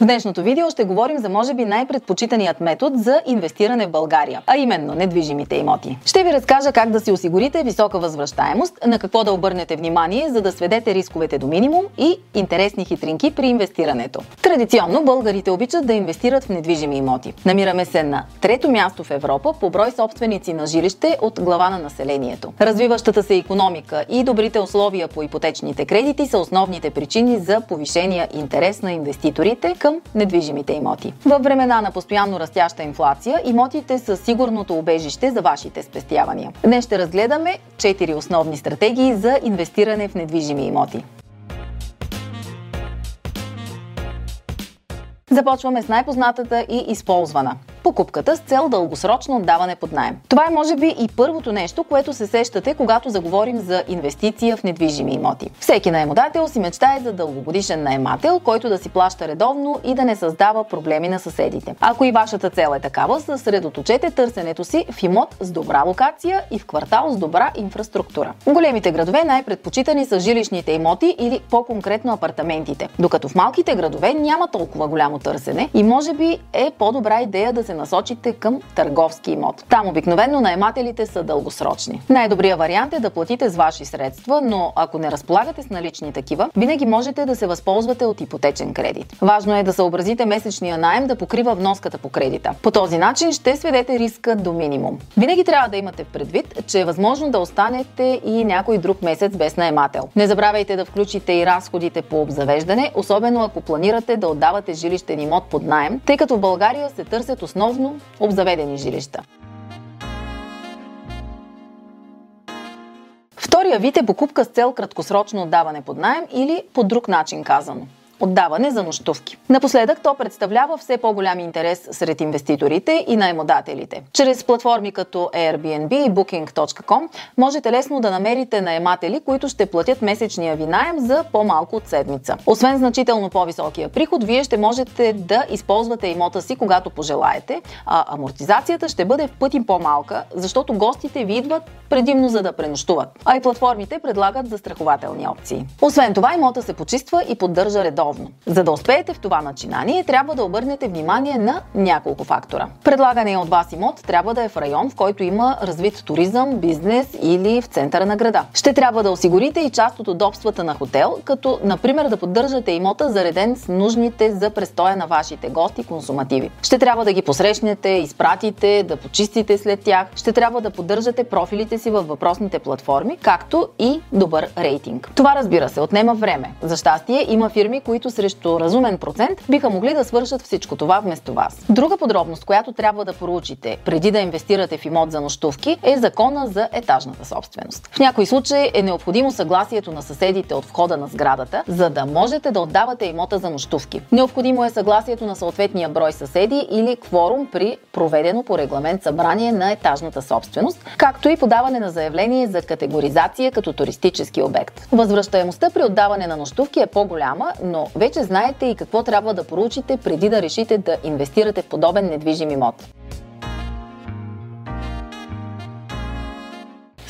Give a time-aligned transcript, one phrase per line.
[0.00, 4.56] В днешното видео ще говорим за може би най-предпочитаният метод за инвестиране в България, а
[4.56, 5.98] именно недвижимите имоти.
[6.04, 10.40] Ще ви разкажа как да си осигурите висока възвръщаемост, на какво да обърнете внимание, за
[10.40, 14.20] да сведете рисковете до минимум и интересни хитринки при инвестирането.
[14.42, 17.34] Традиционно българите обичат да инвестират в недвижими имоти.
[17.46, 21.78] Намираме се на трето място в Европа по брой собственици на жилище от глава на
[21.78, 22.52] населението.
[22.60, 28.82] Развиващата се економика и добрите условия по ипотечните кредити са основните причини за повишения интерес
[28.82, 31.14] на инвеститорите към недвижимите имоти.
[31.26, 36.52] Във времена на постоянно растяща инфлация, имотите са сигурното убежище за вашите спестявания.
[36.64, 41.04] Днес ще разгледаме 4 основни стратегии за инвестиране в недвижими имоти.
[45.30, 50.16] Започваме с най-познатата и използвана покупката с цел дългосрочно отдаване под найем.
[50.28, 54.64] Това е може би и първото нещо, което се сещате, когато заговорим за инвестиция в
[54.64, 55.50] недвижими имоти.
[55.60, 60.16] Всеки наемодател си мечтае за дългогодишен наемател, който да си плаща редовно и да не
[60.16, 61.74] създава проблеми на съседите.
[61.80, 66.58] Ако и вашата цел е такава, съсредоточете търсенето си в имот с добра локация и
[66.58, 68.32] в квартал с добра инфраструктура.
[68.46, 74.88] Големите градове най-предпочитани са жилищните имоти или по-конкретно апартаментите, докато в малките градове няма толкова
[74.88, 79.64] голямо търсене и може би е по-добра идея да се насочите към търговски имот.
[79.68, 82.02] Там обикновено наемателите са дългосрочни.
[82.08, 86.50] Най-добрият вариант е да платите с ваши средства, но ако не разполагате с налични такива,
[86.56, 89.16] винаги можете да се възползвате от ипотечен кредит.
[89.22, 92.54] Важно е да съобразите месечния найем да покрива вноската по кредита.
[92.62, 94.98] По този начин ще сведете риска до минимум.
[95.16, 99.56] Винаги трябва да имате предвид, че е възможно да останете и някой друг месец без
[99.56, 100.08] наемател.
[100.16, 105.44] Не забравяйте да включите и разходите по обзавеждане, особено ако планирате да отдавате жилищен имот
[105.44, 109.22] под найем, тъй като в България се търсят основни основно обзаведени жилища.
[113.36, 117.86] Втория вид е покупка с цел краткосрочно отдаване под найем или по друг начин казано–
[118.20, 119.36] отдаване за нощувки.
[119.48, 124.02] Напоследък то представлява все по-голям интерес сред инвеститорите и наемодателите.
[124.12, 127.08] Чрез платформи като Airbnb и Booking.com
[127.38, 132.36] можете лесно да намерите наематели, които ще платят месечния ви найем за по-малко от седмица.
[132.46, 138.88] Освен значително по-високия приход, вие ще можете да използвате имота си когато пожелаете, а амортизацията
[138.88, 143.08] ще бъде в пъти по-малка, защото гостите ви идват предимно за да пренощуват.
[143.24, 145.66] А и платформите предлагат застрахователни опции.
[145.82, 148.30] Освен това, имота се почиства и поддържа редовно редовно.
[148.46, 152.68] За да успеете в това начинание, трябва да обърнете внимание на няколко фактора.
[152.84, 157.18] Предлагане от вас имот трябва да е в район, в който има развит туризъм, бизнес
[157.22, 158.44] или в центъра на града.
[158.54, 163.08] Ще трябва да осигурите и част от удобствата на хотел, като например да поддържате имота
[163.08, 166.50] зареден с нужните за престоя на вашите гости консумативи.
[166.62, 170.06] Ще трябва да ги посрещнете, изпратите, да почистите след тях.
[170.16, 175.10] Ще трябва да поддържате профилите си във въпросните платформи, както и добър рейтинг.
[175.14, 176.52] Това разбира се отнема време.
[176.62, 181.00] За щастие има фирми, които които срещу разумен процент биха могли да свършат всичко това
[181.00, 181.64] вместо вас.
[181.68, 186.46] Друга подробност, която трябва да проучите преди да инвестирате в имот за нощувки е закона
[186.46, 187.88] за етажната собственост.
[187.92, 192.50] В някои случаи е необходимо съгласието на съседите от входа на сградата, за да можете
[192.50, 194.00] да отдавате имота за нощувки.
[194.12, 199.72] Необходимо е съгласието на съответния брой съседи или кворум при проведено по регламент събрание на
[199.72, 204.88] етажната собственост, както и подаване на заявление за категоризация като туристически обект.
[204.92, 209.96] Възвръщаемостта при отдаване на нощувки е по-голяма, но вече знаете и какво трябва да проучите
[209.96, 212.74] преди да решите да инвестирате в подобен недвижим имот.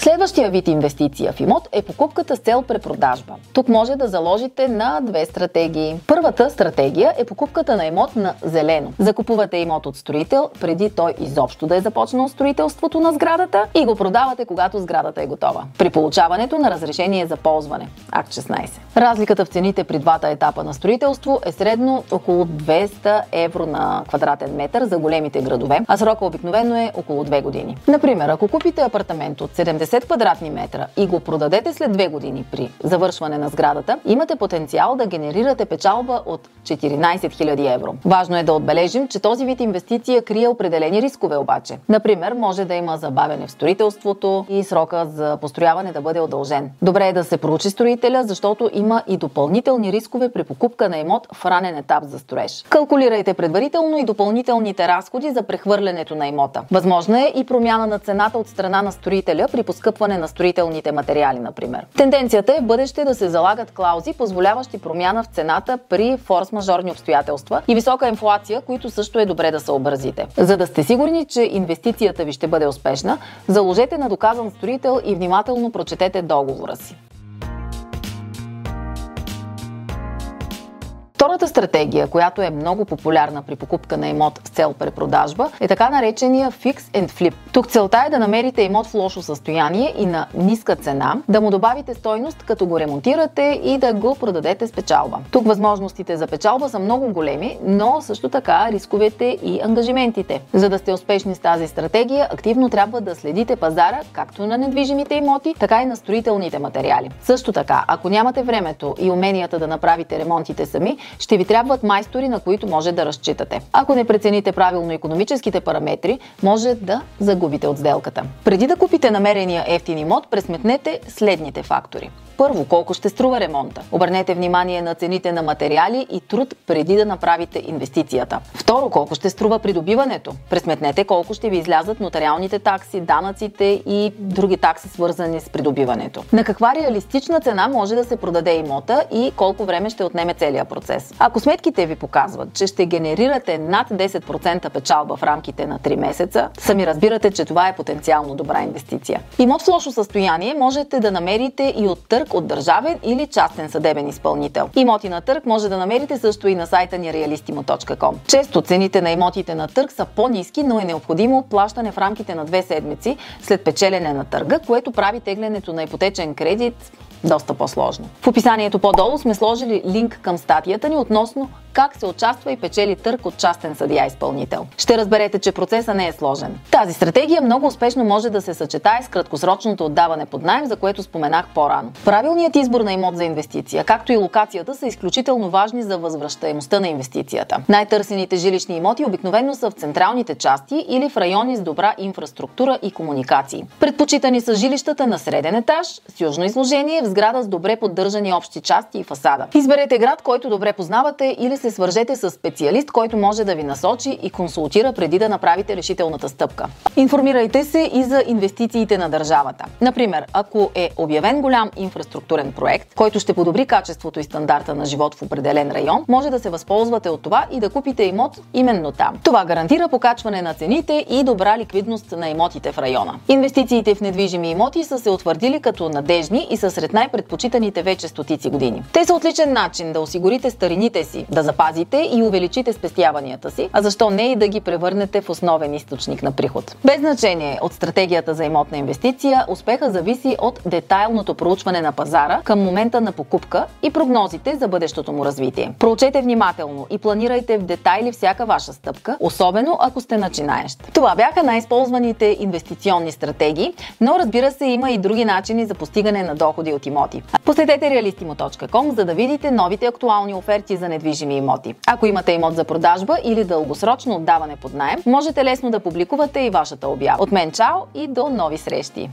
[0.03, 3.34] Следващия вид инвестиция в имот е покупката с цел препродажба.
[3.53, 6.00] Тук може да заложите на две стратегии.
[6.06, 8.93] Първата стратегия е покупката на имот на зелено.
[8.99, 13.97] Закупувате имот от строител преди той изобщо да е започнал строителството на сградата и го
[13.97, 15.65] продавате когато сградата е готова.
[15.78, 17.89] При получаването на разрешение за ползване.
[18.12, 18.71] Акт 16.
[18.97, 24.56] Разликата в цените при двата етапа на строителство е средно около 200 евро на квадратен
[24.56, 27.77] метър за големите градове, а срока обикновено е около 2 години.
[27.89, 32.45] Например, ако купите апартамент от 70 50 квадратни метра и го продадете след две години
[32.53, 37.95] при завършване на сградата, имате потенциал да генерирате печалба от 14 000 евро.
[38.04, 41.78] Важно е да отбележим, че този вид инвестиция крие определени рискове обаче.
[41.89, 46.71] Например, може да има забавяне в строителството и срока за построяване да бъде удължен.
[46.83, 51.28] Добре е да се проучи строителя, защото има и допълнителни рискове при покупка на имот
[51.33, 52.65] в ранен етап за строеж.
[52.69, 56.63] Калкулирайте предварително и допълнителните разходи за прехвърлянето на имота.
[56.71, 61.38] Възможна е и промяна на цената от страна на строителя при поскъпване на строителните материали,
[61.38, 61.86] например.
[61.97, 67.62] Тенденцията е в бъдеще да се залагат клаузи, позволяващи промяна в цената при форс-мажорни обстоятелства
[67.68, 70.27] и висока инфлация, които също е добре да съобразите.
[70.36, 73.18] За да сте сигурни, че инвестицията ви ще бъде успешна,
[73.48, 76.97] заложете на доказан строител и внимателно прочетете договора си.
[81.51, 86.51] Стратегия, която е много популярна при покупка на имот с цел препродажба, е така наречения
[86.51, 87.35] Fix and Flip.
[87.53, 91.51] Тук целта е да намерите имот в лошо състояние и на ниска цена, да му
[91.51, 95.19] добавите стойност, като го ремонтирате и да го продадете с печалба.
[95.31, 100.41] Тук възможностите за печалба са много големи, но също така рисковете и ангажиментите.
[100.55, 105.15] За да сте успешни с тази стратегия, активно трябва да следите пазара както на недвижимите
[105.15, 107.11] имоти, така и на строителните материали.
[107.23, 112.28] Също така, ако нямате времето и уменията да направите ремонтите сами, ще ви трябват майстори,
[112.28, 113.60] на които може да разчитате.
[113.72, 118.22] Ако не прецените правилно економическите параметри, може да загубите от сделката.
[118.45, 122.10] Преди да купите намерения ефтин имот, пресметнете следните фактори.
[122.41, 123.83] Първо, колко ще струва ремонта.
[123.92, 128.41] Обърнете внимание на цените на материали и труд преди да направите инвестицията.
[128.54, 130.33] Второ, колко ще струва придобиването.
[130.51, 136.25] Пресметнете колко ще ви излязат нотариалните такси, данъците и други такси свързани с придобиването.
[136.33, 140.69] На каква реалистична цена може да се продаде имота и колко време ще отнеме целият
[140.69, 141.15] процес.
[141.30, 146.48] Ако сметките ви показват, че ще генерирате над 10% печалба в рамките на 3 месеца,
[146.59, 149.21] сами разбирате, че това е потенциално добра инвестиция.
[149.38, 154.09] Имот в лошо състояние можете да намерите и от търг от държавен или частен съдебен
[154.09, 154.68] изпълнител.
[154.77, 158.15] Имоти на търг може да намерите също и на сайта ни realistimo.com.
[158.27, 162.44] Често цените на имотите на търг са по-низки, но е необходимо плащане в рамките на
[162.44, 166.92] две седмици след печелене на търга, което прави теглянето на ипотечен кредит
[167.25, 168.09] доста по-сложно.
[168.22, 172.97] В описанието по-долу сме сложили линк към статията ни относно как се участва и печели
[172.97, 174.67] търг от частен съдия изпълнител.
[174.78, 176.59] Ще разберете, че процесът не е сложен.
[176.71, 181.03] Тази стратегия много успешно може да се съчетае с краткосрочното отдаване под найем, за което
[181.03, 181.93] споменах по-рано.
[182.05, 186.89] Правилният избор на имот за инвестиция, както и локацията са изключително важни за възвръщаемостта на
[186.89, 187.57] инвестицията.
[187.69, 192.91] Най-търсените жилищни имоти обикновено са в централните части или в райони с добра инфраструктура и
[192.91, 193.65] комуникации.
[193.81, 198.61] Предпочитани са жилищата на среден етаж, с южно изложение, в сграда с добре поддържани общи
[198.61, 199.47] части и фасада.
[199.55, 204.18] Изберете град, който добре познавате или се свържете с специалист, който може да ви насочи
[204.22, 206.66] и консултира преди да направите решителната стъпка.
[206.97, 209.65] Информирайте се и за инвестициите на държавата.
[209.80, 215.15] Например, ако е обявен голям инфраструктурен проект, който ще подобри качеството и стандарта на живот
[215.15, 219.18] в определен район, може да се възползвате от това и да купите имот именно там.
[219.24, 223.18] Това гарантира покачване на цените и добра ликвидност на имотите в района.
[223.28, 228.51] Инвестициите в недвижими имоти са се утвърдили като надежни и са сред най-предпочитаните вече стотици
[228.51, 228.83] години.
[228.92, 233.83] Те са отличен начин да осигурите старините си, да запазите и увеличите спестяванията си, а
[233.83, 236.77] защо не и да ги превърнете в основен източник на приход.
[236.85, 242.59] Без значение от стратегията за имотна инвестиция, успеха зависи от детайлното проучване на пазара към
[242.63, 245.73] момента на покупка и прогнозите за бъдещото му развитие.
[245.79, 250.79] Проучете внимателно и планирайте в детайли всяка ваша стъпка, особено ако сте начинаещ.
[250.93, 256.35] Това бяха най-използваните инвестиционни стратегии, но разбира се има и други начини за постигане на
[256.35, 257.23] доходи от имоти.
[257.45, 261.75] Посетете realistimo.com, за да видите новите актуални оферти за недвижими имоти.
[261.87, 266.50] Ако имате имот за продажба или дългосрочно отдаване под найем, можете лесно да публикувате и
[266.50, 267.23] вашата обява.
[267.23, 269.11] От мен чао и до нови срещи!